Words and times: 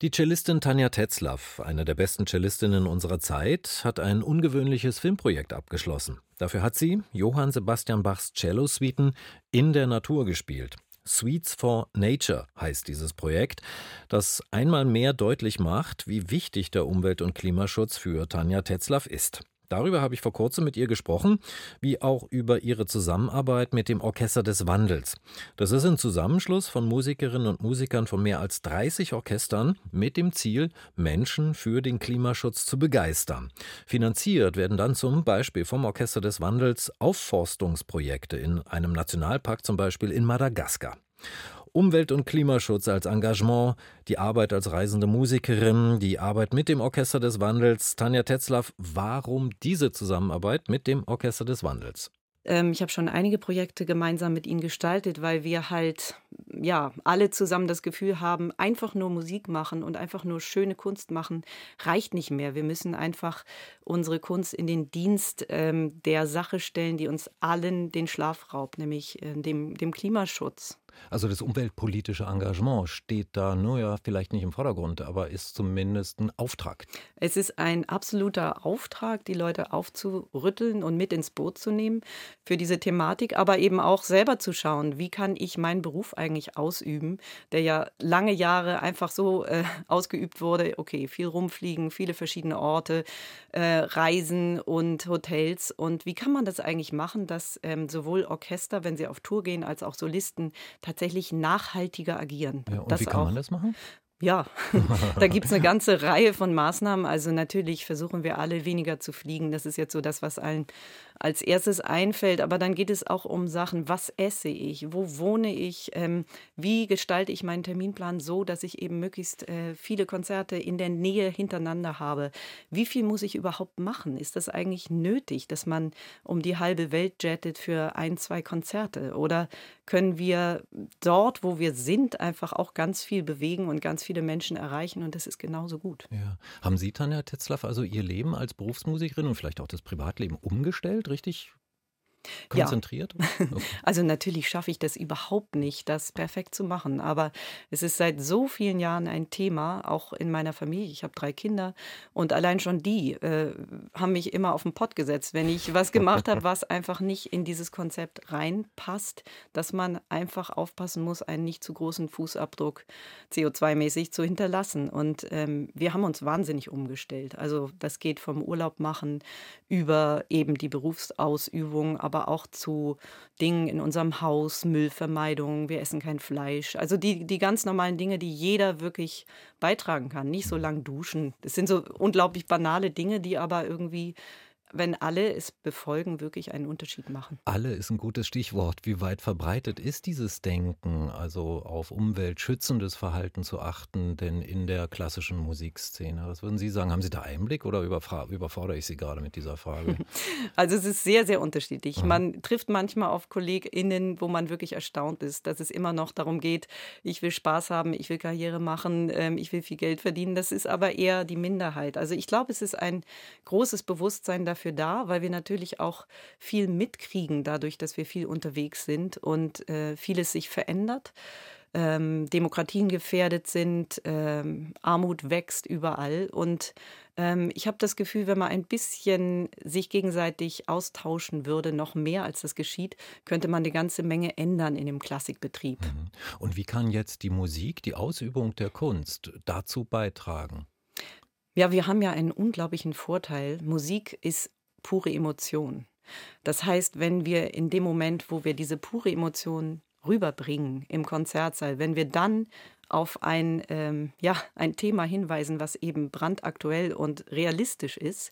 Die 0.00 0.12
Cellistin 0.12 0.60
Tanja 0.60 0.90
Tetzlaff, 0.90 1.58
eine 1.58 1.84
der 1.84 1.96
besten 1.96 2.24
Cellistinnen 2.24 2.86
unserer 2.86 3.18
Zeit, 3.18 3.80
hat 3.82 3.98
ein 3.98 4.22
ungewöhnliches 4.22 5.00
Filmprojekt 5.00 5.52
abgeschlossen. 5.52 6.20
Dafür 6.38 6.62
hat 6.62 6.76
sie 6.76 7.02
Johann 7.12 7.50
Sebastian 7.50 8.04
Bachs 8.04 8.32
Cello-Suiten 8.32 9.14
in 9.50 9.72
der 9.72 9.88
Natur 9.88 10.24
gespielt. 10.24 10.76
Suites 11.04 11.56
for 11.56 11.88
Nature 11.96 12.46
heißt 12.60 12.86
dieses 12.86 13.12
Projekt, 13.12 13.60
das 14.08 14.40
einmal 14.52 14.84
mehr 14.84 15.14
deutlich 15.14 15.58
macht, 15.58 16.06
wie 16.06 16.30
wichtig 16.30 16.70
der 16.70 16.86
Umwelt- 16.86 17.20
und 17.20 17.34
Klimaschutz 17.34 17.96
für 17.96 18.28
Tanja 18.28 18.62
Tetzlaff 18.62 19.06
ist. 19.06 19.42
Darüber 19.68 20.00
habe 20.00 20.14
ich 20.14 20.20
vor 20.20 20.32
kurzem 20.32 20.64
mit 20.64 20.76
ihr 20.76 20.86
gesprochen, 20.86 21.38
wie 21.80 22.00
auch 22.00 22.24
über 22.30 22.62
ihre 22.62 22.86
Zusammenarbeit 22.86 23.74
mit 23.74 23.88
dem 23.88 24.00
Orchester 24.00 24.42
des 24.42 24.66
Wandels. 24.66 25.16
Das 25.56 25.72
ist 25.72 25.84
ein 25.84 25.98
Zusammenschluss 25.98 26.68
von 26.68 26.86
Musikerinnen 26.86 27.46
und 27.46 27.62
Musikern 27.62 28.06
von 28.06 28.22
mehr 28.22 28.40
als 28.40 28.62
30 28.62 29.12
Orchestern 29.12 29.76
mit 29.90 30.16
dem 30.16 30.32
Ziel, 30.32 30.70
Menschen 30.96 31.54
für 31.54 31.82
den 31.82 31.98
Klimaschutz 31.98 32.66
zu 32.66 32.78
begeistern. 32.78 33.50
Finanziert 33.86 34.56
werden 34.56 34.76
dann 34.76 34.94
zum 34.94 35.24
Beispiel 35.24 35.64
vom 35.64 35.84
Orchester 35.84 36.20
des 36.20 36.40
Wandels 36.40 36.92
Aufforstungsprojekte 36.98 38.36
in 38.36 38.60
einem 38.62 38.92
Nationalpark, 38.92 39.64
zum 39.64 39.76
Beispiel 39.76 40.10
in 40.10 40.24
Madagaskar. 40.24 40.96
Umwelt- 41.78 42.10
und 42.10 42.26
Klimaschutz 42.26 42.88
als 42.88 43.06
Engagement, 43.06 43.76
die 44.08 44.18
Arbeit 44.18 44.52
als 44.52 44.72
reisende 44.72 45.06
Musikerin, 45.06 46.00
die 46.00 46.18
Arbeit 46.18 46.52
mit 46.52 46.68
dem 46.68 46.80
Orchester 46.80 47.20
des 47.20 47.38
Wandels. 47.38 47.94
Tanja 47.94 48.24
Tetzlaff, 48.24 48.74
warum 48.78 49.50
diese 49.62 49.92
Zusammenarbeit 49.92 50.68
mit 50.68 50.88
dem 50.88 51.04
Orchester 51.06 51.44
des 51.44 51.62
Wandels? 51.62 52.10
Ähm, 52.44 52.72
ich 52.72 52.80
habe 52.80 52.90
schon 52.90 53.08
einige 53.08 53.38
Projekte 53.38 53.86
gemeinsam 53.86 54.32
mit 54.32 54.48
ihnen 54.48 54.60
gestaltet, 54.60 55.22
weil 55.22 55.44
wir 55.44 55.70
halt 55.70 56.16
ja 56.52 56.92
alle 57.04 57.30
zusammen 57.30 57.68
das 57.68 57.82
Gefühl 57.82 58.18
haben, 58.18 58.50
einfach 58.56 58.96
nur 58.96 59.08
Musik 59.08 59.46
machen 59.46 59.84
und 59.84 59.96
einfach 59.96 60.24
nur 60.24 60.40
schöne 60.40 60.74
Kunst 60.74 61.12
machen 61.12 61.44
reicht 61.78 62.12
nicht 62.12 62.32
mehr. 62.32 62.56
Wir 62.56 62.64
müssen 62.64 62.96
einfach 62.96 63.44
unsere 63.84 64.18
Kunst 64.18 64.52
in 64.52 64.66
den 64.66 64.90
Dienst 64.90 65.46
ähm, 65.48 66.02
der 66.02 66.26
Sache 66.26 66.58
stellen, 66.58 66.96
die 66.96 67.06
uns 67.06 67.30
allen 67.38 67.92
den 67.92 68.08
Schlaf 68.08 68.52
raubt, 68.52 68.78
nämlich 68.78 69.22
äh, 69.22 69.34
dem, 69.34 69.76
dem 69.76 69.92
Klimaschutz. 69.92 70.78
Also 71.10 71.28
das 71.28 71.42
umweltpolitische 71.42 72.24
Engagement 72.24 72.88
steht 72.88 73.28
da 73.32 73.54
nur 73.54 73.78
ja 73.78 73.96
vielleicht 74.02 74.32
nicht 74.32 74.42
im 74.42 74.52
Vordergrund, 74.52 75.00
aber 75.00 75.30
ist 75.30 75.54
zumindest 75.54 76.20
ein 76.20 76.32
Auftrag. 76.36 76.86
Es 77.16 77.36
ist 77.36 77.58
ein 77.58 77.88
absoluter 77.88 78.64
Auftrag, 78.66 79.24
die 79.24 79.34
Leute 79.34 79.72
aufzurütteln 79.72 80.82
und 80.82 80.96
mit 80.96 81.12
ins 81.12 81.30
Boot 81.30 81.58
zu 81.58 81.70
nehmen 81.70 82.02
für 82.44 82.56
diese 82.56 82.78
Thematik, 82.78 83.36
aber 83.36 83.58
eben 83.58 83.80
auch 83.80 84.02
selber 84.02 84.38
zu 84.38 84.52
schauen, 84.52 84.98
wie 84.98 85.10
kann 85.10 85.34
ich 85.36 85.58
meinen 85.58 85.82
Beruf 85.82 86.14
eigentlich 86.14 86.56
ausüben, 86.56 87.18
der 87.52 87.62
ja 87.62 87.88
lange 87.98 88.32
Jahre 88.32 88.82
einfach 88.82 89.10
so 89.10 89.44
äh, 89.44 89.64
ausgeübt 89.86 90.40
wurde, 90.40 90.74
okay, 90.78 91.08
viel 91.08 91.26
rumfliegen, 91.26 91.90
viele 91.90 92.14
verschiedene 92.14 92.58
Orte, 92.58 93.04
äh, 93.52 93.78
Reisen 93.78 94.60
und 94.60 95.06
Hotels 95.06 95.70
und 95.70 96.06
wie 96.06 96.14
kann 96.14 96.32
man 96.32 96.44
das 96.44 96.60
eigentlich 96.60 96.92
machen, 96.92 97.26
dass 97.26 97.58
ähm, 97.62 97.88
sowohl 97.88 98.24
Orchester, 98.24 98.84
wenn 98.84 98.96
sie 98.96 99.06
auf 99.06 99.20
Tour 99.20 99.42
gehen, 99.42 99.64
als 99.64 99.82
auch 99.82 99.94
Solisten 99.94 100.52
tatsächlich 100.80 101.32
nachhaltiger 101.32 102.18
agieren. 102.18 102.64
Ja, 102.70 102.80
und 102.80 102.92
das 102.92 103.00
wie 103.00 103.04
kann 103.04 103.20
auch, 103.20 103.24
man 103.26 103.34
das 103.34 103.50
machen? 103.50 103.74
Ja, 104.20 104.46
da 105.20 105.28
gibt 105.28 105.46
es 105.46 105.52
eine 105.52 105.62
ganze 105.62 106.02
Reihe 106.02 106.34
von 106.34 106.52
Maßnahmen. 106.52 107.06
Also 107.06 107.30
natürlich 107.30 107.86
versuchen 107.86 108.24
wir 108.24 108.38
alle 108.38 108.64
weniger 108.64 108.98
zu 108.98 109.12
fliegen. 109.12 109.52
Das 109.52 109.64
ist 109.64 109.76
jetzt 109.76 109.92
so 109.92 110.00
das, 110.00 110.22
was 110.22 110.40
allen 110.40 110.66
als 111.18 111.42
erstes 111.42 111.80
einfällt. 111.80 112.40
Aber 112.40 112.58
dann 112.58 112.74
geht 112.74 112.90
es 112.90 113.06
auch 113.06 113.24
um 113.24 113.48
Sachen, 113.48 113.88
was 113.88 114.12
esse 114.16 114.48
ich, 114.48 114.92
wo 114.92 115.18
wohne 115.18 115.54
ich, 115.54 115.90
ähm, 115.94 116.24
wie 116.56 116.86
gestalte 116.86 117.32
ich 117.32 117.42
meinen 117.42 117.62
Terminplan 117.62 118.20
so, 118.20 118.44
dass 118.44 118.62
ich 118.62 118.82
eben 118.82 118.98
möglichst 119.00 119.48
äh, 119.48 119.74
viele 119.74 120.06
Konzerte 120.06 120.56
in 120.56 120.78
der 120.78 120.88
Nähe 120.88 121.30
hintereinander 121.30 121.98
habe. 121.98 122.30
Wie 122.70 122.86
viel 122.86 123.04
muss 123.04 123.22
ich 123.22 123.34
überhaupt 123.34 123.78
machen? 123.78 124.16
Ist 124.16 124.36
das 124.36 124.48
eigentlich 124.48 124.90
nötig, 124.90 125.48
dass 125.48 125.66
man 125.66 125.92
um 126.24 126.42
die 126.42 126.56
halbe 126.56 126.92
Welt 126.92 127.22
jettet 127.22 127.58
für 127.58 127.96
ein, 127.96 128.16
zwei 128.16 128.42
Konzerte? 128.42 129.16
Oder 129.16 129.48
können 129.88 130.18
wir 130.18 130.62
dort, 131.00 131.42
wo 131.42 131.58
wir 131.58 131.72
sind, 131.72 132.20
einfach 132.20 132.52
auch 132.52 132.74
ganz 132.74 133.02
viel 133.02 133.22
bewegen 133.22 133.68
und 133.68 133.80
ganz 133.80 134.04
viele 134.04 134.20
Menschen 134.20 134.56
erreichen 134.56 135.02
und 135.02 135.14
das 135.14 135.26
ist 135.26 135.38
genauso 135.38 135.78
gut. 135.78 136.06
Ja. 136.10 136.36
Haben 136.60 136.76
Sie, 136.76 136.92
Tanja 136.92 137.22
Tetzlaff, 137.22 137.64
also 137.64 137.82
Ihr 137.82 138.02
Leben 138.02 138.34
als 138.34 138.52
Berufsmusikerin 138.52 139.26
und 139.26 139.34
vielleicht 139.34 139.60
auch 139.60 139.66
das 139.66 139.80
Privatleben 139.80 140.36
umgestellt, 140.36 141.07
richtig 141.10 141.52
Konzentriert? 142.48 143.14
Ja. 143.18 143.26
Okay. 143.50 143.62
Also 143.82 144.02
natürlich 144.02 144.48
schaffe 144.48 144.70
ich 144.70 144.78
das 144.78 144.96
überhaupt 144.96 145.54
nicht, 145.54 145.88
das 145.88 146.12
perfekt 146.12 146.54
zu 146.54 146.64
machen. 146.64 147.00
Aber 147.00 147.32
es 147.70 147.82
ist 147.82 147.96
seit 147.96 148.20
so 148.20 148.46
vielen 148.46 148.78
Jahren 148.78 149.08
ein 149.08 149.30
Thema, 149.30 149.88
auch 149.88 150.12
in 150.12 150.30
meiner 150.30 150.52
Familie. 150.52 150.90
Ich 150.90 151.02
habe 151.02 151.14
drei 151.14 151.32
Kinder 151.32 151.74
und 152.12 152.32
allein 152.32 152.60
schon 152.60 152.82
die 152.82 153.12
äh, 153.14 153.54
haben 153.94 154.12
mich 154.12 154.32
immer 154.32 154.54
auf 154.54 154.64
den 154.64 154.72
Pott 154.72 154.96
gesetzt, 154.96 155.34
wenn 155.34 155.48
ich 155.48 155.72
was 155.72 155.92
gemacht 155.92 156.28
habe, 156.28 156.42
was 156.44 156.64
einfach 156.64 157.00
nicht 157.00 157.32
in 157.32 157.44
dieses 157.44 157.72
Konzept 157.72 158.32
reinpasst, 158.32 159.24
dass 159.52 159.72
man 159.72 160.00
einfach 160.08 160.50
aufpassen 160.50 161.02
muss, 161.02 161.22
einen 161.22 161.44
nicht 161.44 161.64
zu 161.64 161.72
großen 161.72 162.08
Fußabdruck 162.08 162.84
CO2-mäßig 163.32 164.12
zu 164.12 164.22
hinterlassen. 164.22 164.88
Und 164.88 165.26
ähm, 165.30 165.70
wir 165.74 165.94
haben 165.94 166.04
uns 166.04 166.24
wahnsinnig 166.24 166.70
umgestellt. 166.70 167.38
Also 167.38 167.70
das 167.78 167.98
geht 167.98 168.20
vom 168.20 168.42
Urlaub 168.42 168.80
machen 168.80 169.20
über 169.68 170.24
eben 170.28 170.56
die 170.56 170.68
Berufsausübung, 170.68 171.98
aber 172.08 172.28
auch 172.28 172.46
zu 172.46 172.96
Dingen 173.38 173.68
in 173.68 173.80
unserem 173.80 174.22
Haus, 174.22 174.64
Müllvermeidung, 174.64 175.68
wir 175.68 175.80
essen 175.82 176.00
kein 176.00 176.18
Fleisch. 176.18 176.74
Also 176.74 176.96
die, 176.96 177.26
die 177.26 177.38
ganz 177.38 177.66
normalen 177.66 177.98
Dinge, 177.98 178.18
die 178.18 178.32
jeder 178.32 178.80
wirklich 178.80 179.26
beitragen 179.60 180.08
kann. 180.08 180.30
Nicht 180.30 180.48
so 180.48 180.56
lang 180.56 180.84
duschen. 180.84 181.34
Das 181.42 181.54
sind 181.54 181.68
so 181.68 181.84
unglaublich 181.98 182.46
banale 182.46 182.90
Dinge, 182.90 183.20
die 183.20 183.36
aber 183.36 183.66
irgendwie 183.66 184.14
wenn 184.72 184.94
alle 184.94 185.34
es 185.34 185.52
befolgen, 185.52 186.20
wirklich 186.20 186.52
einen 186.52 186.66
Unterschied 186.66 187.08
machen. 187.10 187.38
Alle 187.44 187.72
ist 187.72 187.90
ein 187.90 187.98
gutes 187.98 188.26
Stichwort. 188.26 188.80
Wie 188.84 189.00
weit 189.00 189.22
verbreitet 189.22 189.80
ist 189.80 190.06
dieses 190.06 190.40
Denken, 190.40 191.10
also 191.10 191.62
auf 191.62 191.90
umweltschützendes 191.90 192.94
Verhalten 192.94 193.42
zu 193.42 193.60
achten, 193.60 194.16
denn 194.16 194.42
in 194.42 194.66
der 194.66 194.88
klassischen 194.88 195.38
Musikszene? 195.38 196.24
Was 196.26 196.42
würden 196.42 196.58
Sie 196.58 196.68
sagen? 196.68 196.92
Haben 196.92 197.02
Sie 197.02 197.10
da 197.10 197.22
Einblick 197.22 197.64
oder 197.64 197.82
überfordere 197.82 198.76
ich 198.76 198.86
Sie 198.86 198.96
gerade 198.96 199.20
mit 199.20 199.36
dieser 199.36 199.56
Frage? 199.56 199.96
Also 200.56 200.76
es 200.76 200.84
ist 200.84 201.04
sehr, 201.04 201.26
sehr 201.26 201.40
unterschiedlich. 201.40 202.02
Mhm. 202.02 202.08
Man 202.08 202.42
trifft 202.42 202.68
manchmal 202.68 203.10
auf 203.10 203.28
KollegInnen, 203.28 204.20
wo 204.20 204.28
man 204.28 204.48
wirklich 204.48 204.72
erstaunt 204.72 205.22
ist, 205.22 205.46
dass 205.46 205.60
es 205.60 205.70
immer 205.70 205.92
noch 205.92 206.12
darum 206.12 206.40
geht, 206.40 206.66
ich 207.02 207.22
will 207.22 207.30
Spaß 207.30 207.70
haben, 207.70 207.92
ich 207.92 208.08
will 208.08 208.18
Karriere 208.18 208.58
machen, 208.58 209.10
ähm, 209.12 209.38
ich 209.38 209.52
will 209.52 209.62
viel 209.62 209.76
Geld 209.76 210.00
verdienen. 210.00 210.34
Das 210.34 210.52
ist 210.52 210.66
aber 210.66 210.98
eher 210.98 211.24
die 211.24 211.36
Minderheit. 211.36 211.96
Also 211.96 212.14
ich 212.14 212.26
glaube, 212.26 212.50
es 212.52 212.62
ist 212.62 212.78
ein 212.78 213.04
großes 213.44 213.82
Bewusstsein 213.82 214.44
dafür, 214.44 214.57
dafür 214.58 214.72
da, 214.72 215.08
weil 215.08 215.22
wir 215.22 215.30
natürlich 215.30 215.80
auch 215.80 216.06
viel 216.38 216.68
mitkriegen 216.68 217.44
dadurch, 217.44 217.78
dass 217.78 217.96
wir 217.96 218.04
viel 218.04 218.26
unterwegs 218.26 218.84
sind 218.84 219.16
und 219.16 219.68
äh, 219.68 219.96
vieles 219.96 220.32
sich 220.32 220.48
verändert. 220.48 221.12
Ähm, 221.74 222.28
Demokratien 222.30 222.88
gefährdet 222.88 223.46
sind, 223.46 224.00
ähm, 224.04 224.72
Armut 224.80 225.28
wächst 225.28 225.66
überall. 225.66 226.28
Und 226.32 226.74
ähm, 227.18 227.50
ich 227.54 227.66
habe 227.66 227.76
das 227.78 227.94
Gefühl, 227.94 228.26
wenn 228.26 228.38
man 228.38 228.48
ein 228.48 228.64
bisschen 228.64 229.50
sich 229.62 229.90
gegenseitig 229.90 230.68
austauschen 230.68 231.44
würde, 231.44 231.72
noch 231.72 231.94
mehr 231.94 232.24
als 232.24 232.40
das 232.40 232.54
geschieht, 232.54 232.96
könnte 233.26 233.48
man 233.48 233.62
eine 233.62 233.70
ganze 233.70 234.02
Menge 234.02 234.38
ändern 234.38 234.76
in 234.76 234.86
dem 234.86 234.98
Klassikbetrieb. 234.98 235.82
Mhm. 235.82 236.10
Und 236.38 236.56
wie 236.56 236.64
kann 236.64 236.90
jetzt 236.90 237.22
die 237.22 237.30
Musik, 237.30 237.82
die 237.82 237.94
Ausübung 237.94 238.56
der 238.56 238.70
Kunst 238.70 239.30
dazu 239.44 239.84
beitragen? 239.84 240.66
Ja, 241.58 241.72
wir 241.72 241.88
haben 241.88 242.02
ja 242.02 242.12
einen 242.12 242.30
unglaublichen 242.30 242.92
Vorteil. 242.92 243.58
Musik 243.64 244.16
ist 244.22 244.52
pure 244.84 245.10
Emotion. 245.10 245.86
Das 246.44 246.62
heißt, 246.62 247.00
wenn 247.00 247.26
wir 247.26 247.52
in 247.52 247.68
dem 247.68 247.82
Moment, 247.82 248.30
wo 248.30 248.44
wir 248.44 248.54
diese 248.54 248.76
pure 248.76 249.10
Emotion 249.10 249.82
rüberbringen 250.06 250.86
im 250.88 251.04
Konzertsaal, 251.04 251.80
wenn 251.80 251.96
wir 251.96 252.04
dann 252.04 252.46
auf 252.88 253.24
ein, 253.24 253.64
ähm, 253.70 254.12
ja, 254.20 254.36
ein 254.54 254.76
Thema 254.76 255.02
hinweisen, 255.02 255.58
was 255.58 255.74
eben 255.74 256.12
brandaktuell 256.12 256.92
und 256.92 257.24
realistisch 257.28 257.96
ist, 257.96 258.30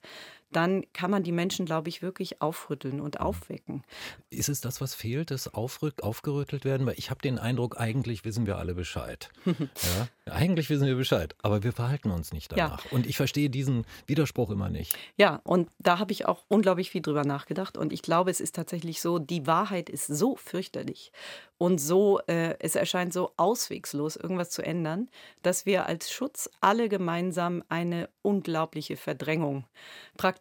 dann 0.52 0.84
kann 0.93 1.10
man 1.10 1.22
die 1.22 1.32
Menschen, 1.32 1.66
glaube 1.66 1.88
ich, 1.88 2.02
wirklich 2.02 2.40
aufrütteln 2.40 3.00
und 3.00 3.16
mhm. 3.16 3.26
aufwecken. 3.26 3.82
Ist 4.31 4.48
es 4.48 4.60
das, 4.60 4.81
was 4.81 4.94
fehlt, 4.94 5.31
das 5.31 5.52
Aufrück, 5.52 6.02
aufgerüttelt 6.02 6.64
werden? 6.64 6.87
Weil 6.87 6.94
ich 6.98 7.10
habe 7.10 7.20
den 7.20 7.38
Eindruck, 7.38 7.78
eigentlich 7.78 8.25
wissen 8.25 8.46
wir 8.46 8.58
alle 8.58 8.75
Bescheid. 8.75 9.31
ja? 9.46 10.08
Eigentlich 10.32 10.70
wissen 10.70 10.87
wir 10.87 10.96
Bescheid, 10.96 11.34
aber 11.43 11.62
wir 11.62 11.72
verhalten 11.72 12.10
uns 12.10 12.32
nicht 12.32 12.52
danach. 12.52 12.84
Ja. 12.84 12.90
Und 12.90 13.06
ich 13.06 13.16
verstehe 13.16 13.50
diesen 13.50 13.84
Widerspruch 14.06 14.50
immer 14.50 14.69
nicht. 14.69 14.96
Ja, 15.16 15.40
und 15.44 15.70
da 15.78 15.98
habe 15.98 16.12
ich 16.12 16.26
auch 16.26 16.44
unglaublich 16.48 16.90
viel 16.90 17.02
drüber 17.02 17.25
nachgedacht. 17.25 17.76
Und 17.76 17.93
ich 17.93 18.02
glaube, 18.02 18.31
es 18.31 18.40
ist 18.40 18.54
tatsächlich 18.54 19.00
so, 19.00 19.19
die 19.19 19.46
Wahrheit 19.46 19.88
ist 19.88 20.06
so 20.06 20.37
fürchterlich 20.37 21.12
und 21.58 21.78
so, 21.78 22.20
äh, 22.26 22.56
es 22.58 22.75
erscheint 22.75 23.12
so 23.12 23.32
auswegslos, 23.37 24.16
irgendwas 24.16 24.50
zu 24.50 24.62
ändern, 24.62 25.08
dass 25.43 25.64
wir 25.64 25.87
als 25.87 26.10
Schutz 26.10 26.50
alle 26.60 26.88
gemeinsam 26.88 27.62
eine 27.69 28.08
unglaubliche 28.22 28.96
Verdrängung 28.96 29.64
praktizieren. 30.16 30.36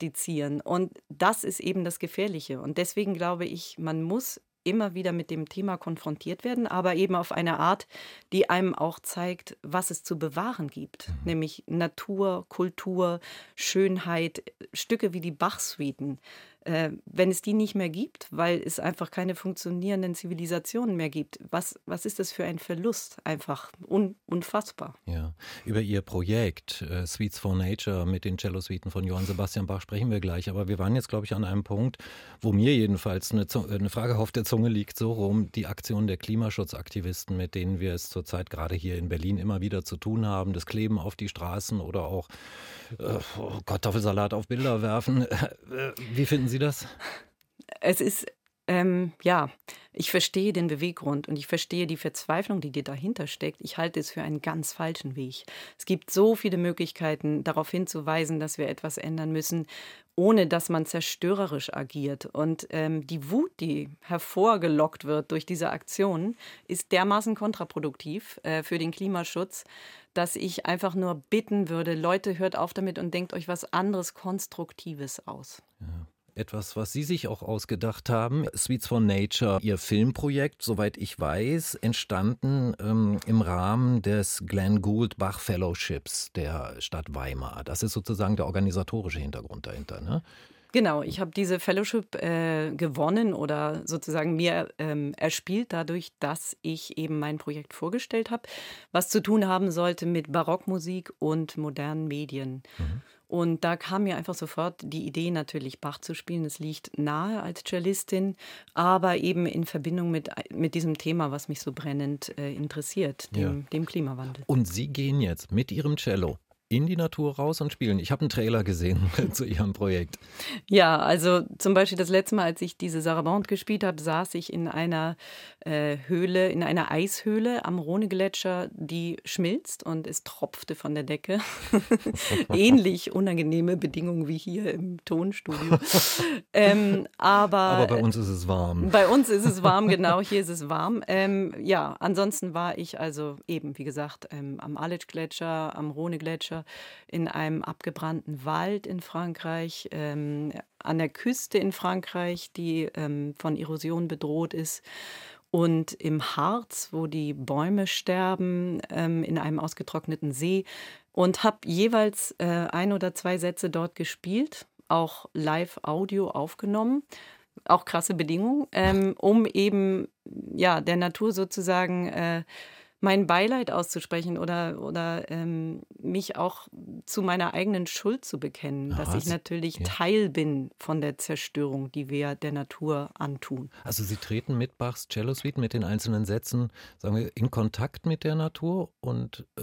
Und 0.62 1.00
das 1.10 1.44
ist 1.44 1.60
eben 1.60 1.84
das 1.84 2.00
Gefährliche. 2.00 2.62
Und 2.62 2.78
deswegen 2.78 3.14
glaube 3.14 3.46
ich, 3.46 3.78
man 3.78 4.04
muss 4.04 4.42
immer 4.66 4.96
wieder 4.96 5.12
mit 5.12 5.30
dem 5.30 5.48
Thema 5.48 5.78
konfrontiert 5.78 6.44
werden, 6.44 6.68
aber 6.68 6.96
eben 6.96 7.16
auf 7.16 7.32
eine 7.32 7.60
Art, 7.60 7.88
die 8.34 8.50
einem 8.50 8.74
auch 8.74 9.00
zeigt, 9.00 9.58
was 9.62 9.92
es 9.92 10.04
zu 10.04 10.18
bewahren 10.18 10.68
gibt. 10.68 11.10
Mhm. 11.10 11.16
Nämlich 11.26 11.64
Natur, 11.68 12.46
Kultur, 12.50 13.20
Schönheit, 13.56 14.44
Stücke 14.74 15.14
wie 15.14 15.22
die 15.22 15.32
Bach-Suiten 15.32 16.20
äh, 16.66 16.92
wenn 17.06 17.32
es 17.32 17.42
die 17.42 17.54
nicht 17.54 17.76
mehr 17.76 17.90
gibt, 17.90 18.28
weil 18.32 18.62
es 18.64 18.80
einfach 18.80 19.12
keine 19.12 19.36
funktionierenden 19.36 20.16
Zivilisationen 20.16 20.96
mehr 20.96 21.10
gibt, 21.10 21.40
was, 21.50 21.80
was 21.86 22.06
ist 22.06 22.20
das 22.20 22.32
für 22.32 22.44
ein 22.44 22.60
Verlust? 22.60 23.18
Einfach 23.24 23.72
un, 23.88 24.16
unfassbar. 24.26 24.96
Ja, 25.06 25.34
über 25.66 25.82
Ihr 25.82 26.02
Projekt 26.02 26.82
äh, 26.82 27.06
Suites 27.06 27.40
for 27.40 27.56
Nature 27.56 28.06
mit 28.06 28.26
den 28.26 28.38
Cello-Suiten 28.38 28.92
von 28.92 29.04
Johann 29.04 29.26
Sebastian 29.26 29.68
Bach 29.68 29.82
sprechen 29.82 30.10
wir 30.10 30.20
gleich. 30.20 30.50
Aber 30.50 30.68
wir 30.68 30.80
waren 30.80 30.96
jetzt, 30.96 31.08
glaube 31.08 31.26
ich, 31.26 31.34
an 31.34 31.44
einem 31.44 31.64
Punkt, 31.64 31.98
wo 32.42 32.52
mir 32.52 32.76
jedenfalls 32.76 33.32
eine, 33.32 33.46
eine 33.70 33.90
Frage 33.90 34.18
auf 34.18 34.32
der 34.32 34.44
Zunge 34.44 34.70
liegt, 34.70 34.98
so 34.98 35.12
rum 35.14 35.52
die 35.52 35.68
Aktion 35.68 36.08
der 36.08 36.18
Klimaschutzaktivisten, 36.18 37.38
mit 37.38 37.56
denen 37.56 37.80
wir 37.80 37.94
es 37.94 38.10
zurzeit 38.10 38.50
gerade 38.50 38.76
hier 38.76 38.98
in 38.98 39.10
Berlin 39.10 39.38
immer 39.38 39.62
wieder 39.62 39.84
zu 39.84 39.98
tun 39.98 40.26
haben, 40.26 40.54
das 40.54 40.66
Kleben 40.66 40.98
auf 40.98 41.16
die 41.16 41.30
Straßen 41.30 41.80
oder 41.80 42.06
auch 42.06 42.28
Kartoffelsalat 43.66 44.34
auf 44.34 44.48
Bilder 44.48 44.82
werfen. 44.82 45.26
Äh, 45.26 45.94
wie 46.14 46.26
finden 46.26 46.48
Sie 46.48 46.60
das? 46.60 46.88
Es 47.82 48.02
ist 48.02 48.26
ähm, 48.68 49.14
ja, 49.22 49.50
ich 49.94 50.12
verstehe 50.12 50.52
den 50.52 50.68
Beweggrund 50.68 51.28
und 51.28 51.38
ich 51.38 51.48
verstehe 51.48 51.88
die 51.88 51.98
Verzweiflung, 51.98 52.62
die 52.62 52.72
dir 52.72 52.84
dahinter 52.84 53.28
steckt. 53.28 53.62
Ich 53.62 53.78
halte 53.78 54.00
es 54.00 54.12
für 54.12 54.24
einen 54.24 54.42
ganz 54.42 54.74
falschen 54.74 55.16
Weg. 55.16 55.46
Es 55.78 55.86
gibt 55.86 56.12
so 56.12 56.36
viele 56.36 56.58
Möglichkeiten, 56.58 57.44
darauf 57.44 57.70
hinzuweisen, 57.70 58.40
dass 58.40 58.58
wir 58.58 58.68
etwas 58.68 58.98
ändern 58.98 59.32
müssen, 59.32 59.68
ohne 60.16 60.48
dass 60.48 60.70
man 60.70 60.86
zerstörerisch 60.86 61.74
agiert. 61.74 62.26
Und 62.26 62.68
ähm, 62.72 63.06
die 63.06 63.30
Wut, 63.30 63.52
die 63.60 63.90
hervorgelockt 64.02 65.06
wird 65.06 65.32
durch 65.32 65.46
diese 65.46 65.70
Aktion, 65.70 66.36
ist 66.68 66.92
dermaßen 66.92 67.36
kontraproduktiv 67.36 68.40
äh, 68.44 68.64
für 68.64 68.80
den 68.80 68.92
Klimaschutz, 68.92 69.64
dass 70.14 70.36
ich 70.36 70.66
einfach 70.66 70.96
nur 70.96 71.16
bitten 71.30 71.70
würde, 71.70 71.94
Leute, 71.94 72.38
hört 72.38 72.58
auf 72.58 72.74
damit 72.74 73.00
und 73.00 73.14
denkt 73.14 73.34
euch 73.34 73.48
was 73.48 73.72
anderes 73.74 74.14
Konstruktives 74.14 75.26
aus. 75.28 75.62
Ja 75.80 76.08
etwas, 76.36 76.76
was 76.76 76.92
Sie 76.92 77.04
sich 77.04 77.28
auch 77.28 77.42
ausgedacht 77.42 78.10
haben. 78.10 78.46
Sweets 78.56 78.88
for 78.88 79.00
Nature, 79.00 79.60
Ihr 79.62 79.78
Filmprojekt, 79.78 80.62
soweit 80.62 80.98
ich 80.98 81.20
weiß, 81.20 81.76
entstanden 81.76 82.74
ähm, 82.80 83.20
im 83.26 83.42
Rahmen 83.42 84.02
des 84.02 84.44
Glenn 84.46 84.82
Gould 84.82 85.18
Bach 85.18 85.40
Fellowships 85.40 86.32
der 86.34 86.76
Stadt 86.80 87.14
Weimar. 87.14 87.64
Das 87.64 87.84
ist 87.84 87.94
sozusagen 87.94 88.36
der 88.36 88.46
organisatorische 88.46 89.20
Hintergrund 89.20 89.66
dahinter. 89.68 90.02
Ne? 90.02 90.22
Genau, 90.76 91.04
ich 91.04 91.22
habe 91.22 91.32
diese 91.32 91.62
Fellowship 91.62 92.22
äh, 92.22 92.70
gewonnen 92.76 93.34
oder 93.34 93.82
sozusagen 93.86 94.36
mir 94.36 94.68
ähm, 94.78 95.14
erspielt 95.16 95.72
dadurch, 95.72 96.12
dass 96.20 96.58
ich 96.64 96.98
eben 96.98 97.18
mein 97.18 97.38
Projekt 97.38 97.74
vorgestellt 97.74 98.30
habe, 98.30 98.44
was 98.92 99.08
zu 99.08 99.24
tun 99.24 99.48
haben 99.48 99.72
sollte 99.72 100.06
mit 100.06 100.34
Barockmusik 100.34 101.14
und 101.18 101.56
modernen 101.56 102.10
Medien. 102.10 102.62
Mhm. 102.78 103.02
Und 103.28 103.64
da 103.64 103.76
kam 103.78 104.04
mir 104.04 104.18
einfach 104.18 104.36
sofort 104.36 104.82
die 104.84 105.06
Idee, 105.06 105.32
natürlich 105.32 105.80
Bach 105.80 106.00
zu 106.00 106.14
spielen. 106.14 106.46
Es 106.46 106.60
liegt 106.60 106.98
nahe 106.98 107.42
als 107.42 107.64
Cellistin, 107.64 108.36
aber 108.74 109.18
eben 109.18 109.46
in 109.46 109.66
Verbindung 109.66 110.12
mit, 110.12 110.30
mit 110.52 110.76
diesem 110.76 110.98
Thema, 110.98 111.32
was 111.32 111.48
mich 111.48 111.60
so 111.60 111.72
brennend 111.72 112.38
äh, 112.38 112.54
interessiert, 112.54 113.36
dem, 113.36 113.62
ja. 113.62 113.68
dem 113.72 113.86
Klimawandel. 113.86 114.44
Und 114.48 114.68
Sie 114.68 114.88
gehen 114.88 115.22
jetzt 115.22 115.52
mit 115.52 115.72
Ihrem 115.72 115.98
Cello 115.98 116.38
in 116.68 116.88
die 116.88 116.96
Natur 116.96 117.36
raus 117.36 117.62
und 117.62 117.72
spielen. 117.72 118.00
Ich 118.00 118.12
habe 118.12 118.22
einen 118.22 118.30
Trailer 118.30 118.64
gesehen 118.64 119.00
zu 119.32 119.46
Ihrem 119.46 119.74
Projekt. 119.74 120.18
Ja, 120.68 120.98
also 120.98 121.42
zum 121.60 121.76
Beispiel 121.76 121.98
das 121.98 122.10
letzte 122.10 122.36
Mal, 122.36 122.46
als 122.46 122.62
ich 122.62 122.78
diese 122.78 123.02
Sarabande 123.02 123.48
gespielt 123.48 123.84
habe, 123.84 124.02
saß 124.02 124.34
ich 124.34 124.52
in 124.52 124.68
einer 124.68 125.16
äh, 125.60 125.98
Höhle, 126.08 126.50
in 126.50 126.64
einer 126.64 126.90
Eishöhle 126.90 127.66
am 127.66 127.78
Rhone-Gletscher, 127.78 128.70
die 128.72 129.18
schmilzt 129.26 129.84
und 129.84 130.08
es 130.08 130.24
tropfte 130.24 130.74
von 130.74 130.96
der 130.96 131.04
Decke. 131.04 131.40
Ähnlich 132.54 133.14
unangenehme 133.14 133.78
Bedingungen 133.78 134.28
wie 134.28 134.38
hier 134.38 134.74
im 134.74 135.04
Tonstudio. 135.06 135.78
ähm, 136.54 137.08
aber, 137.18 137.58
aber 137.58 137.88
bei 137.88 138.02
uns 138.02 138.16
ist 138.16 138.28
es 138.28 138.48
warm. 138.48 138.90
Bei 138.90 139.08
uns 139.08 139.30
ist 139.30 139.46
es 139.46 139.62
warm, 139.62 139.88
genau, 139.88 140.20
hier 140.22 140.42
ist 140.42 140.50
es 140.50 140.68
warm. 140.68 141.04
Ähm, 141.08 141.54
ja, 141.62 141.96
ansonsten 142.00 142.56
war 142.56 142.78
ich 142.78 143.00
also 143.00 143.38
eben, 143.48 143.78
wie 143.78 143.84
gesagt, 143.84 144.30
ähm, 144.32 144.60
am 144.60 144.78
Aletsch-Gletscher, 144.78 145.76
am 145.78 145.92
Rhone-Gletscher, 145.92 146.55
in 147.08 147.28
einem 147.28 147.64
abgebrannten 147.64 148.46
Wald 148.46 148.88
in 148.88 149.02
Frankreich, 149.02 149.90
ähm, 149.92 150.54
an 150.80 151.00
der 151.00 151.10
Küste 151.10 151.58
in 151.58 151.72
Frankreich, 151.72 152.52
die 152.54 152.90
ähm, 152.94 153.34
von 153.38 153.58
Erosion 153.58 154.08
bedroht 154.08 154.54
ist 154.54 154.84
und 155.52 155.94
im 155.94 156.22
Harz, 156.36 156.90
wo 156.92 157.08
die 157.08 157.34
Bäume 157.34 157.88
sterben, 157.88 158.82
ähm, 158.90 159.24
in 159.24 159.38
einem 159.38 159.60
ausgetrockneten 159.60 160.32
See 160.32 160.66
und 161.14 161.44
habe 161.44 161.60
jeweils 161.64 162.36
äh, 162.40 162.68
ein 162.72 162.92
oder 162.92 163.16
zwei 163.16 163.38
Sätze 163.38 163.70
dort 163.70 163.96
gespielt, 163.96 164.66
auch 164.90 165.28
Live-Audio 165.34 166.30
aufgenommen. 166.30 167.04
Auch 167.64 167.86
krasse 167.86 168.14
Bedingungen, 168.14 168.68
ähm, 168.74 169.16
um 169.18 169.46
eben 169.46 170.10
ja 170.54 170.82
der 170.82 170.98
Natur 170.98 171.32
sozusagen 171.32 172.10
äh, 172.10 172.44
mein 173.06 173.28
Beileid 173.28 173.70
auszusprechen 173.70 174.40
oder, 174.40 174.82
oder 174.82 175.30
ähm, 175.30 175.84
mich 176.02 176.38
auch 176.38 176.68
zu 177.06 177.22
meiner 177.22 177.54
eigenen 177.54 177.86
Schuld 177.86 178.26
zu 178.26 178.40
bekennen, 178.40 178.94
Aha, 178.94 179.04
dass 179.04 179.14
ich 179.14 179.30
natürlich 179.30 179.78
ja. 179.78 179.86
Teil 179.86 180.30
bin 180.30 180.72
von 180.80 181.02
der 181.02 181.20
Zerstörung, 181.20 181.92
die 181.92 182.10
wir 182.10 182.34
der 182.34 182.52
Natur 182.52 183.12
antun. 183.14 183.70
Also 183.84 184.04
Sie 184.04 184.16
treten 184.16 184.58
mit 184.58 184.80
Bachs 184.80 185.08
Cello 185.08 185.36
Suite, 185.36 185.60
mit 185.60 185.74
den 185.74 185.84
einzelnen 185.84 186.26
Sätzen, 186.26 186.72
sagen 186.98 187.16
wir, 187.16 187.32
in 187.36 187.52
Kontakt 187.52 188.08
mit 188.08 188.24
der 188.24 188.34
Natur 188.34 188.92
und 189.02 189.46
äh, 189.60 189.62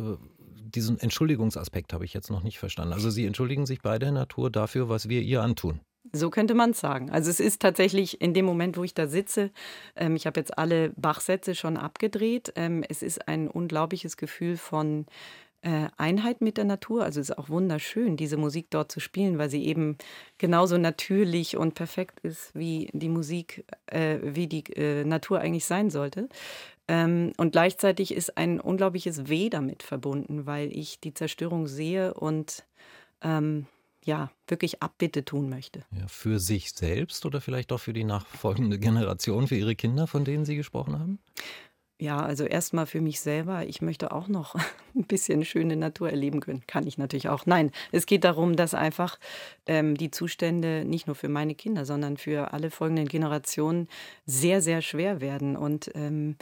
diesen 0.75 1.01
Entschuldigungsaspekt 1.01 1.93
habe 1.93 2.05
ich 2.05 2.15
jetzt 2.15 2.31
noch 2.31 2.45
nicht 2.45 2.61
verstanden. 2.61 2.93
Also 2.93 3.11
Sie 3.11 3.27
entschuldigen 3.27 3.67
sich 3.67 3.83
bei 3.83 3.99
der 3.99 4.13
Natur 4.13 4.51
dafür, 4.51 4.89
was 4.89 5.09
wir 5.09 5.21
ihr 5.21 5.43
antun. 5.43 5.81
So 6.11 6.31
könnte 6.31 6.55
man 6.55 6.71
es 6.71 6.81
sagen. 6.81 7.11
Also 7.11 7.31
es 7.31 7.39
ist 7.39 7.63
tatsächlich 7.63 8.21
in 8.21 8.35
dem 8.35 8.45
Moment, 8.45 8.77
wo 8.77 8.83
ich 8.83 8.95
da 8.95 9.07
sitze, 9.07 9.51
ähm, 9.95 10.17
ich 10.17 10.27
habe 10.27 10.41
jetzt 10.41 10.59
alle 10.59 10.91
Bachsätze 10.91 11.55
schon 11.55 11.77
abgedreht. 11.77 12.53
Ähm, 12.57 12.85
es 12.89 13.03
ist 13.03 13.29
ein 13.29 13.49
unglaubliches 13.49 14.17
Gefühl 14.17 14.57
von 14.57 15.07
äh, 15.63 15.87
Einheit 15.97 16.41
mit 16.41 16.57
der 16.57 16.65
Natur. 16.65 17.05
Also 17.05 17.21
es 17.21 17.31
ist 17.31 17.39
auch 17.39 17.49
wunderschön, 17.49 18.17
diese 18.17 18.37
Musik 18.37 18.67
dort 18.71 18.91
zu 18.91 18.99
spielen, 18.99 19.39
weil 19.39 19.49
sie 19.49 19.65
eben 19.65 19.97
genauso 20.39 20.77
natürlich 20.77 21.57
und 21.57 21.75
perfekt 21.75 22.19
ist, 22.21 22.53
wie 22.55 22.91
die 22.93 23.09
Musik, 23.09 23.65
äh, 23.87 24.19
wie 24.23 24.49
die 24.49 24.65
äh, 24.75 25.05
Natur 25.05 25.39
eigentlich 25.39 25.67
sein 25.67 25.89
sollte. 25.89 26.29
Ähm, 26.89 27.33
und 27.37 27.53
gleichzeitig 27.53 28.13
ist 28.13 28.37
ein 28.37 28.61
unglaubliches 28.61 29.29
Weh 29.29 29.51
damit 29.51 29.85
verbunden, 29.85 30.47
weil 30.47 30.77
ich 30.77 31.01
die 31.01 31.15
Zerstörung 31.15 31.69
sehe 31.69 32.13
und 32.15 32.65
ähm, 33.23 33.67
ja, 34.05 34.31
wirklich 34.49 34.83
Abbitte 34.83 35.25
tun 35.25 35.49
möchte. 35.49 35.85
Ja, 35.99 36.07
für 36.09 36.39
sich 36.39 36.73
selbst 36.73 37.25
oder 37.27 37.41
vielleicht 37.41 37.73
auch 37.73 37.81
für 37.81 37.93
die 37.93 38.05
nachfolgende 38.05 38.79
Generation, 38.79 39.47
für 39.47 39.57
Ihre 39.57 39.77
Kinder, 39.77 40.07
von 40.07 40.25
denen 40.25 40.45
Sie 40.45 40.57
gesprochen 40.57 40.99
haben? 40.99 41.19
Ja, 42.03 42.19
also 42.21 42.43
erstmal 42.45 42.87
für 42.87 43.01
mich 43.01 43.21
selber. 43.21 43.65
Ich 43.65 43.81
möchte 43.81 44.11
auch 44.11 44.27
noch 44.27 44.57
ein 44.97 45.05
bisschen 45.05 45.45
schöne 45.45 45.77
Natur 45.77 46.11
erleben 46.11 46.41
können. 46.41 46.65
Kann 46.67 46.85
ich 46.85 46.99
natürlich 46.99 47.29
auch. 47.29 47.47
Nein, 47.47 47.71
es 47.93 48.07
geht 48.07 48.25
darum, 48.25 48.57
dass 48.57 48.75
einfach 48.75 49.21
ähm, 49.67 49.97
die 49.97 50.11
Zustände 50.11 50.85
nicht 50.85 51.07
nur 51.07 51.15
für 51.15 51.29
meine 51.29 51.55
Kinder, 51.55 51.85
sondern 51.85 52.17
für 52.17 52.53
alle 52.53 52.73
folgenden 52.73 53.07
Generationen 53.07 53.87
sehr, 54.27 54.61
sehr 54.61 54.83
schwer 54.83 55.21
werden. 55.21 55.57
Und 55.57 55.93
ähm, 55.95 56.35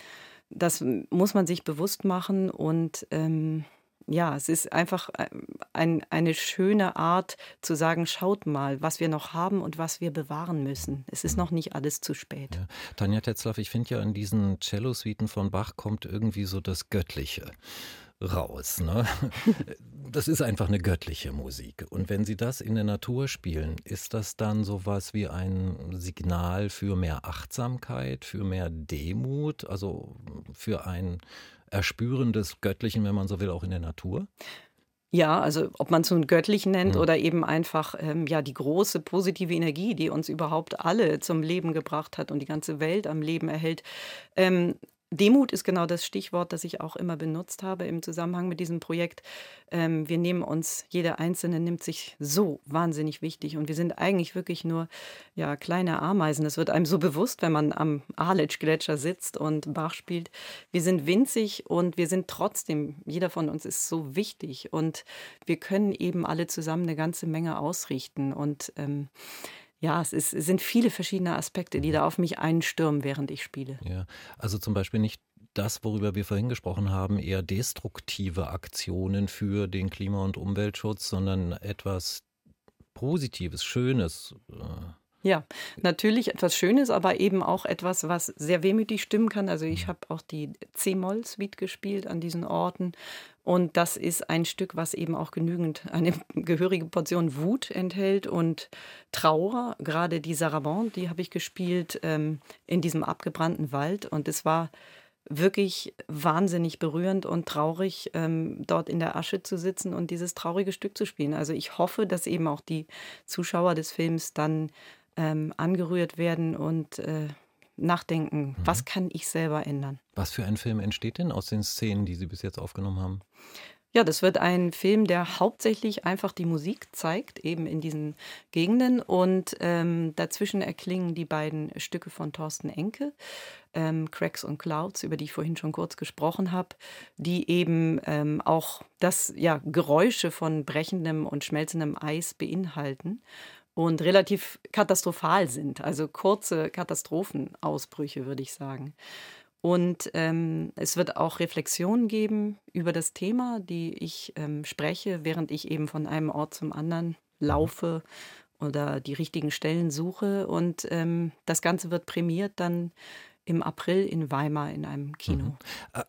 das 0.49 0.83
muss 1.11 1.35
man 1.35 1.47
sich 1.47 1.63
bewusst 1.63 2.05
machen 2.05 2.51
und 2.51 3.07
ähm, 3.11 3.67
ja, 4.07 4.37
es 4.37 4.49
ist 4.49 4.73
einfach 4.73 5.09
äh, 5.19 5.29
ein, 5.73 6.05
eine 6.11 6.35
schöne 6.35 6.97
Art 6.97 7.37
zu 7.63 7.75
sagen, 7.75 8.07
schaut 8.07 8.47
mal, 8.47 8.81
was 8.81 9.01
wir 9.01 9.09
noch 9.09 9.33
haben 9.33 9.63
und 9.63 9.79
was 9.79 10.01
wir 10.01 10.13
bewahren 10.13 10.63
müssen. 10.63 11.05
Es 11.09 11.25
ist 11.25 11.37
mhm. 11.37 11.45
noch 11.45 11.51
nicht 11.51 11.75
alles 11.75 12.01
zu 12.01 12.15
spät. 12.15 12.57
Ja. 12.57 12.67
Tanja 12.97 13.21
Tetzlaff, 13.21 13.59
ich 13.59 13.71
finde 13.71 13.91
ja 13.91 14.03
in 14.03 14.15
diesen 14.15 14.59
Cello-Suiten 14.61 15.29
von 15.29 15.51
Bach 15.51 15.77
kommt 15.77 16.05
irgendwie 16.05 16.45
so 16.45 16.61
das 16.61 16.91
Göttliche 16.91 17.51
raus. 18.21 18.81
Ne? 18.81 19.07
Das 20.13 20.27
ist 20.27 20.43
einfach 20.43 20.67
eine 20.67 20.81
göttliche 20.81 21.31
Musik. 21.31 21.87
Und 21.89 22.11
wenn 22.11 22.25
Sie 22.25 22.37
das 22.37 22.61
in 22.61 22.75
der 22.75 22.83
Natur 22.83 23.29
spielen, 23.29 23.77
ist 23.85 24.13
das 24.13 24.35
dann 24.35 24.65
sowas 24.65 25.15
wie 25.15 25.29
ein 25.29 25.77
Signal 25.93 26.69
für 26.69 26.97
mehr 26.97 27.25
Achtsamkeit, 27.25 28.25
für 28.25 28.43
mehr 28.43 28.71
Demut, 28.71 29.65
also 29.67 30.17
für 30.53 30.85
ein 30.85 31.21
Erspüren 31.71 32.33
des 32.33 32.61
Göttlichen, 32.61 33.05
wenn 33.05 33.15
man 33.15 33.29
so 33.29 33.41
will, 33.41 33.51
auch 33.51 33.63
in 33.63 33.71
der 33.71 33.79
Natur? 33.79 34.27
Ja, 35.13 35.41
also 35.41 35.71
ob 35.79 35.91
man 35.91 36.03
es 36.03 36.11
nun 36.11 36.29
göttlich 36.29 36.67
nennt 36.67 36.95
mhm. 36.95 37.01
oder 37.01 37.19
eben 37.19 37.45
einfach 37.45 37.97
ähm, 37.99 38.27
ja 38.29 38.43
die 38.43 38.55
große 38.55 39.01
positive 39.01 39.53
Energie, 39.53 39.97
die 39.97 40.09
uns 40.09 40.29
überhaupt 40.29 40.81
alle 40.81 41.19
zum 41.19 41.43
Leben 41.43 41.73
gebracht 41.73 42.17
hat 42.17 42.31
und 42.31 42.39
die 42.39 42.47
ganze 42.47 42.79
Welt 42.79 43.09
am 43.09 43.21
Leben 43.21 43.49
erhält. 43.49 43.83
Ähm, 44.37 44.77
Demut 45.13 45.51
ist 45.51 45.65
genau 45.65 45.87
das 45.87 46.07
Stichwort, 46.07 46.53
das 46.53 46.63
ich 46.63 46.81
auch 46.81 46.95
immer 46.95 47.17
benutzt 47.17 47.65
habe 47.65 47.85
im 47.85 48.01
Zusammenhang 48.01 48.47
mit 48.47 48.61
diesem 48.61 48.79
Projekt. 48.79 49.25
Ähm, 49.73 50.09
wir 50.09 50.19
nehmen 50.19 50.43
uns, 50.43 50.85
jeder 50.89 51.19
Einzelne 51.19 51.59
nimmt 51.59 51.83
sich 51.83 52.17
so 52.21 52.61
wahnsinnig 52.67 53.21
wichtig 53.21 53.57
und 53.57 53.67
wir 53.67 53.75
sind 53.75 53.99
eigentlich 53.99 54.37
wirklich 54.37 54.65
nur 54.65 54.89
ja, 55.35 55.57
kleine 55.57 56.01
Ameisen. 56.01 56.45
Das 56.45 56.57
wird 56.57 56.71
einem 56.71 56.87
so 56.87 57.01
bewusst, 57.01 57.43
wenn 57.43 57.51
man 57.51 57.73
am 57.73 58.03
Aletsch-Gletscher 58.15 58.97
sitzt 58.97 59.37
und 59.37 59.75
Bach 59.75 59.95
spielt. 59.95 60.31
Wir 60.71 60.81
sind 60.81 61.07
winzig 61.07 61.67
und 61.67 61.97
wir 61.97 62.07
sind 62.07 62.29
trotzdem, 62.29 62.95
jeder 63.05 63.31
von 63.31 63.49
uns 63.49 63.65
ist 63.65 63.89
so 63.89 64.15
wichtig 64.15 64.73
und 64.73 65.05
wir 65.45 65.57
können 65.57 65.93
eben 65.93 66.25
alle 66.25 66.47
zusammen 66.47 66.85
eine 66.85 66.95
ganze 66.95 67.27
Menge 67.27 67.59
ausrichten 67.59 68.33
und 68.33 68.73
ähm, 68.77 69.09
ja, 69.81 70.01
es, 70.03 70.13
ist, 70.13 70.35
es 70.35 70.47
sind 70.47 70.61
viele 70.61 70.91
verschiedene 70.91 71.37
Aspekte, 71.37 71.81
die 71.81 71.91
da 71.91 72.07
auf 72.07 72.19
mich 72.19 72.39
einstürmen, 72.39 73.03
während 73.03 73.31
ich 73.31 73.43
spiele. 73.43 73.79
Ja, 73.83 74.07
also 74.39 74.59
zum 74.59 74.75
Beispiel 74.75 75.01
nicht 75.01 75.21
das, 75.55 75.83
worüber 75.83 76.15
wir 76.15 76.25
vorhin 76.25 76.49
gesprochen 76.49 76.91
haben, 76.91 77.19
eher 77.19 77.43
destruktive 77.43 78.51
Aktionen 78.51 79.27
für 79.27 79.67
den 79.67 79.91
Klima- 79.91 80.25
und 80.25 80.37
Umweltschutz, 80.37 81.09
sondern 81.09 81.53
etwas 81.53 82.23
Positives, 82.95 83.65
Schönes. 83.65 84.35
Äh, 84.51 84.59
ja, 85.23 85.45
natürlich 85.77 86.29
etwas 86.29 86.55
Schönes, 86.57 86.91
aber 86.91 87.21
eben 87.21 87.43
auch 87.43 87.65
etwas, 87.67 88.09
was 88.09 88.27
sehr 88.27 88.63
wehmütig 88.63 89.03
stimmen 89.03 89.29
kann. 89.29 89.49
Also 89.49 89.65
ich 89.65 89.85
mhm. 89.85 89.89
habe 89.89 89.99
auch 90.09 90.23
die 90.23 90.53
C-Moll-Suite 90.73 91.57
gespielt 91.57 92.07
an 92.07 92.21
diesen 92.21 92.45
Orten. 92.45 92.93
Und 93.51 93.77
das 93.77 93.97
ist 93.97 94.31
ein 94.31 94.45
Stück, 94.45 94.77
was 94.77 94.95
eben 94.95 95.17
auch 95.17 95.33
genügend 95.33 95.83
eine 95.91 96.13
gehörige 96.37 96.85
Portion 96.85 97.35
Wut 97.35 97.73
enthält 97.73 98.29
und 98.29 98.71
Trauer. 99.11 99.75
Gerade 99.81 100.21
die 100.21 100.35
Sarabande, 100.35 100.93
die 100.93 101.09
habe 101.09 101.21
ich 101.21 101.31
gespielt 101.31 101.99
ähm, 102.05 102.39
in 102.69 102.81
diesem 102.81 103.03
abgebrannten 103.03 103.73
Wald. 103.73 104.07
Und 104.07 104.29
es 104.29 104.45
war 104.45 104.71
wirklich 105.29 105.97
wahnsinnig 106.07 106.79
berührend 106.79 107.27
und 107.27 107.47
traurig, 107.47 108.13
ähm, 108.15 108.65
dort 108.69 108.89
in 108.89 109.01
der 109.01 109.17
Asche 109.17 109.43
zu 109.43 109.59
sitzen 109.59 109.95
und 109.95 110.13
dieses 110.13 110.35
traurige 110.35 110.71
Stück 110.71 110.97
zu 110.97 111.05
spielen. 111.05 111.35
Also 111.35 111.53
ich 111.53 111.77
hoffe, 111.77 112.07
dass 112.07 112.29
eben 112.29 112.47
auch 112.47 112.61
die 112.61 112.87
Zuschauer 113.27 113.75
des 113.75 113.91
Films 113.91 114.33
dann 114.33 114.71
ähm, 115.17 115.53
angerührt 115.57 116.19
werden 116.19 116.55
und 116.55 117.01
äh, 117.01 117.27
nachdenken, 117.81 118.41
mhm. 118.41 118.57
was 118.65 118.85
kann 118.85 119.09
ich 119.13 119.29
selber 119.29 119.67
ändern. 119.67 119.99
Was 120.15 120.33
für 120.33 120.45
ein 120.45 120.57
Film 120.57 120.81
entsteht 120.81 121.19
denn 121.19 121.33
aus 121.33 121.47
den 121.47 121.63
Szenen, 121.63 122.07
die 122.07 122.15
Sie 122.15 122.27
bis 122.27 122.43
jetzt 122.43 122.59
aufgenommen 122.59 123.01
haben? 123.01 123.21
Ja, 123.93 124.05
das 124.05 124.23
wird 124.23 124.39
ein 124.39 124.71
Film, 124.71 125.05
der 125.05 125.41
hauptsächlich 125.41 126.05
einfach 126.05 126.31
die 126.31 126.45
Musik 126.45 126.87
zeigt, 126.93 127.41
eben 127.41 127.67
in 127.67 127.81
diesen 127.81 128.15
Gegenden. 128.53 129.01
Und 129.01 129.57
ähm, 129.59 130.15
dazwischen 130.15 130.63
erklingen 130.63 131.17
die 131.17 131.25
beiden 131.25 131.73
Stücke 131.77 132.09
von 132.09 132.33
Thorsten 132.33 132.69
Enke, 132.69 133.13
ähm, 133.75 134.09
Cracks 134.13 134.45
und 134.45 134.59
Clouds, 134.59 135.03
über 135.03 135.17
die 135.17 135.25
ich 135.25 135.33
vorhin 135.33 135.57
schon 135.57 135.73
kurz 135.73 135.97
gesprochen 135.97 136.53
habe, 136.53 136.77
die 137.17 137.51
eben 137.51 138.01
ähm, 138.07 138.41
auch 138.43 138.83
das 139.01 139.33
ja, 139.37 139.61
Geräusche 139.65 140.31
von 140.31 140.65
brechendem 140.65 141.27
und 141.27 141.43
schmelzendem 141.43 141.97
Eis 142.01 142.35
beinhalten 142.35 143.21
und 143.85 144.03
relativ 144.03 144.59
katastrophal 144.73 145.49
sind, 145.49 145.81
also 145.81 146.07
kurze 146.07 146.71
Katastrophenausbrüche, 146.71 148.27
würde 148.27 148.43
ich 148.43 148.53
sagen. 148.53 148.95
Und 149.63 150.11
ähm, 150.15 150.73
es 150.77 150.97
wird 150.97 151.17
auch 151.17 151.41
Reflexionen 151.41 152.09
geben 152.09 152.59
über 152.73 152.93
das 152.93 153.13
Thema, 153.13 153.61
die 153.61 153.93
ich 153.95 154.33
ähm, 154.37 154.65
spreche, 154.65 155.25
während 155.25 155.51
ich 155.51 155.71
eben 155.71 155.89
von 155.89 156.07
einem 156.07 156.31
Ort 156.31 156.55
zum 156.55 156.73
anderen 156.73 157.17
laufe 157.41 158.03
oder 158.59 159.01
die 159.01 159.15
richtigen 159.15 159.51
Stellen 159.51 159.91
suche. 159.91 160.47
Und 160.47 160.87
ähm, 160.91 161.33
das 161.45 161.63
Ganze 161.63 161.91
wird 161.91 162.07
prämiert 162.07 162.53
dann 162.57 162.93
im 163.45 163.63
April 163.63 164.07
in 164.07 164.31
Weimar 164.31 164.71
in 164.71 164.85
einem 164.85 165.17
Kino. 165.19 165.45
Mhm. 165.45 165.57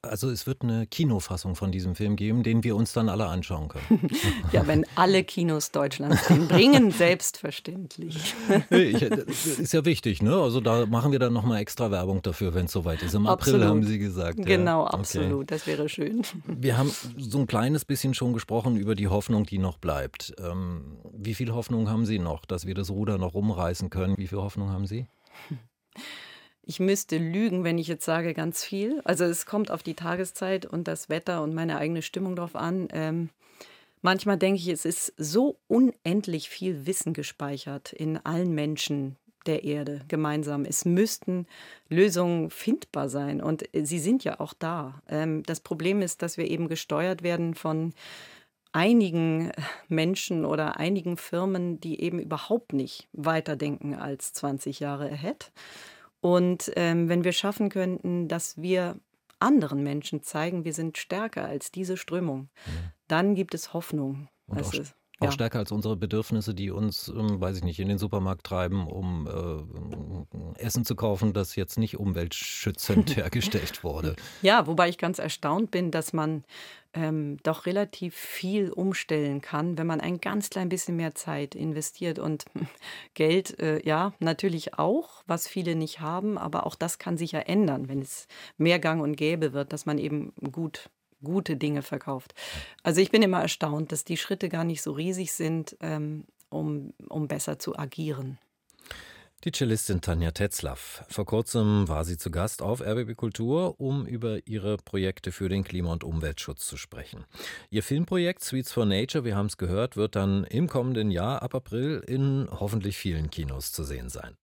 Also 0.01 0.29
es 0.29 0.45
wird 0.45 0.61
eine 0.61 0.85
Kinofassung 0.85 1.55
von 1.55 1.71
diesem 1.71 1.95
Film 1.95 2.15
geben, 2.15 2.43
den 2.43 2.63
wir 2.63 2.75
uns 2.75 2.93
dann 2.93 3.09
alle 3.09 3.25
anschauen 3.25 3.69
können. 3.69 4.09
ja, 4.51 4.67
wenn 4.67 4.85
alle 4.95 5.23
Kinos 5.23 5.71
Deutschlands 5.71 6.27
den 6.27 6.47
bringen, 6.47 6.91
selbstverständlich. 6.91 8.35
ich, 8.69 9.01
ist 9.01 9.73
ja 9.73 9.85
wichtig, 9.85 10.21
ne? 10.21 10.35
Also 10.35 10.59
da 10.61 10.85
machen 10.85 11.11
wir 11.11 11.19
dann 11.19 11.33
nochmal 11.33 11.61
extra 11.61 11.89
Werbung 11.89 12.21
dafür, 12.21 12.53
wenn 12.53 12.65
es 12.65 12.71
soweit 12.71 13.01
ist. 13.01 13.15
Im 13.15 13.27
April 13.27 13.65
haben 13.65 13.83
Sie 13.83 13.97
gesagt. 13.97 14.37
Genau, 14.45 14.83
ja. 14.83 14.91
absolut. 14.91 15.33
Okay. 15.33 15.45
Das 15.47 15.67
wäre 15.67 15.89
schön. 15.89 16.21
Wir 16.45 16.77
haben 16.77 16.91
so 17.17 17.39
ein 17.39 17.47
kleines 17.47 17.85
bisschen 17.85 18.13
schon 18.13 18.33
gesprochen 18.33 18.75
über 18.75 18.95
die 18.95 19.07
Hoffnung, 19.07 19.45
die 19.45 19.57
noch 19.57 19.77
bleibt. 19.77 20.33
Ähm, 20.39 20.97
wie 21.11 21.33
viel 21.33 21.53
Hoffnung 21.53 21.89
haben 21.89 22.05
Sie 22.05 22.19
noch, 22.19 22.45
dass 22.45 22.65
wir 22.65 22.75
das 22.75 22.89
Ruder 22.89 23.17
noch 23.17 23.33
rumreißen 23.33 23.89
können? 23.89 24.17
Wie 24.17 24.27
viel 24.27 24.37
Hoffnung 24.37 24.69
haben 24.69 24.85
Sie? 24.85 25.07
Ich 26.63 26.79
müsste 26.79 27.17
lügen, 27.17 27.63
wenn 27.63 27.77
ich 27.77 27.87
jetzt 27.87 28.05
sage, 28.05 28.33
ganz 28.33 28.63
viel. 28.63 29.01
Also 29.03 29.25
es 29.25 29.45
kommt 29.45 29.71
auf 29.71 29.83
die 29.83 29.95
Tageszeit 29.95 30.65
und 30.65 30.87
das 30.87 31.09
Wetter 31.09 31.41
und 31.41 31.53
meine 31.53 31.77
eigene 31.77 32.01
Stimmung 32.01 32.35
drauf 32.35 32.55
an. 32.55 32.87
Ähm, 32.91 33.29
manchmal 34.01 34.37
denke 34.37 34.59
ich, 34.59 34.67
es 34.67 34.85
ist 34.85 35.13
so 35.17 35.57
unendlich 35.67 36.49
viel 36.49 36.85
Wissen 36.85 37.13
gespeichert 37.13 37.93
in 37.93 38.17
allen 38.17 38.53
Menschen 38.53 39.17
der 39.45 39.63
Erde 39.63 40.01
gemeinsam. 40.07 40.65
Es 40.65 40.85
müssten 40.85 41.47
Lösungen 41.89 42.49
findbar 42.51 43.09
sein 43.09 43.41
und 43.41 43.63
sie 43.73 43.99
sind 43.99 44.23
ja 44.23 44.39
auch 44.39 44.53
da. 44.53 45.01
Ähm, 45.09 45.43
das 45.43 45.59
Problem 45.59 46.01
ist, 46.01 46.21
dass 46.21 46.37
wir 46.37 46.49
eben 46.49 46.67
gesteuert 46.67 47.23
werden 47.23 47.55
von 47.55 47.93
einigen 48.71 49.51
Menschen 49.89 50.45
oder 50.45 50.77
einigen 50.77 51.17
Firmen, 51.17 51.81
die 51.81 52.01
eben 52.01 52.19
überhaupt 52.19 52.73
nicht 52.73 53.07
weiterdenken 53.11 53.95
als 53.95 54.33
20 54.33 54.79
Jahre 54.79 55.11
ahead 55.11 55.51
und 56.21 56.71
ähm, 56.75 57.09
wenn 57.09 57.23
wir 57.23 57.33
schaffen 57.33 57.69
könnten, 57.69 58.27
dass 58.27 58.61
wir 58.61 58.99
anderen 59.39 59.83
Menschen 59.83 60.21
zeigen, 60.21 60.63
wir 60.63 60.73
sind 60.73 60.97
stärker 60.97 61.45
als 61.45 61.71
diese 61.71 61.97
Strömung, 61.97 62.49
dann 63.07 63.35
gibt 63.35 63.53
es 63.55 63.73
Hoffnung. 63.73 64.29
Und 64.45 64.59
auch, 64.59 64.73
auch 65.21 65.25
ja. 65.25 65.31
stärker 65.31 65.59
als 65.59 65.71
unsere 65.71 65.95
Bedürfnisse, 65.95 66.55
die 66.55 66.71
uns, 66.71 67.07
ähm, 67.07 67.39
weiß 67.39 67.57
ich 67.57 67.63
nicht, 67.63 67.79
in 67.79 67.87
den 67.87 67.99
Supermarkt 67.99 68.43
treiben, 68.43 68.87
um 68.87 69.27
äh, 69.27 70.59
Essen 70.59 70.83
zu 70.83 70.95
kaufen, 70.95 71.31
das 71.33 71.55
jetzt 71.55 71.77
nicht 71.77 71.97
umweltschützend 71.97 73.15
hergestellt 73.15 73.83
wurde. 73.83 74.15
Ja, 74.41 74.65
wobei 74.65 74.89
ich 74.89 74.97
ganz 74.97 75.19
erstaunt 75.19 75.69
bin, 75.69 75.91
dass 75.91 76.11
man 76.11 76.43
ähm, 76.93 77.37
doch 77.43 77.67
relativ 77.67 78.15
viel 78.15 78.71
umstellen 78.71 79.41
kann, 79.41 79.77
wenn 79.77 79.85
man 79.85 80.01
ein 80.01 80.19
ganz 80.19 80.49
klein 80.49 80.69
bisschen 80.69 80.95
mehr 80.95 81.13
Zeit 81.13 81.53
investiert. 81.53 82.17
Und 82.17 82.45
Geld, 83.13 83.59
äh, 83.59 83.85
ja, 83.85 84.13
natürlich 84.19 84.79
auch, 84.79 85.23
was 85.27 85.47
viele 85.47 85.75
nicht 85.75 85.99
haben, 85.99 86.39
aber 86.39 86.65
auch 86.65 86.75
das 86.75 86.97
kann 86.97 87.17
sich 87.17 87.33
ja 87.33 87.41
ändern, 87.41 87.87
wenn 87.87 88.01
es 88.01 88.27
mehr 88.57 88.79
gang 88.79 89.03
und 89.03 89.15
gäbe 89.15 89.53
wird, 89.53 89.71
dass 89.71 89.85
man 89.85 89.99
eben 89.99 90.33
gut 90.51 90.89
gute 91.23 91.57
Dinge 91.57 91.81
verkauft. 91.81 92.33
Also 92.83 93.01
ich 93.01 93.11
bin 93.11 93.21
immer 93.21 93.41
erstaunt, 93.41 93.91
dass 93.91 94.03
die 94.03 94.17
Schritte 94.17 94.49
gar 94.49 94.63
nicht 94.63 94.81
so 94.81 94.91
riesig 94.91 95.33
sind, 95.33 95.77
ähm, 95.81 96.25
um, 96.49 96.93
um 97.09 97.27
besser 97.27 97.59
zu 97.59 97.77
agieren. 97.77 98.37
Die 99.43 99.51
Cellistin 99.51 100.01
Tanja 100.01 100.29
Tetzlaff. 100.29 101.03
Vor 101.09 101.25
kurzem 101.25 101.87
war 101.87 102.05
sie 102.05 102.15
zu 102.15 102.29
Gast 102.29 102.61
auf 102.61 102.79
RBB 102.79 103.15
Kultur, 103.15 103.79
um 103.79 104.05
über 104.05 104.45
ihre 104.45 104.77
Projekte 104.77 105.31
für 105.31 105.49
den 105.49 105.63
Klima- 105.63 105.91
und 105.91 106.03
Umweltschutz 106.03 106.67
zu 106.67 106.77
sprechen. 106.77 107.25
Ihr 107.71 107.81
Filmprojekt 107.81 108.43
Sweets 108.43 108.71
for 108.71 108.85
Nature, 108.85 109.23
wir 109.23 109.35
haben 109.35 109.47
es 109.47 109.57
gehört, 109.57 109.97
wird 109.97 110.15
dann 110.15 110.43
im 110.43 110.67
kommenden 110.67 111.09
Jahr 111.09 111.41
ab 111.41 111.55
April 111.55 112.03
in 112.05 112.49
hoffentlich 112.51 112.97
vielen 112.97 113.31
Kinos 113.31 113.71
zu 113.71 113.83
sehen 113.83 114.09
sein. 114.09 114.37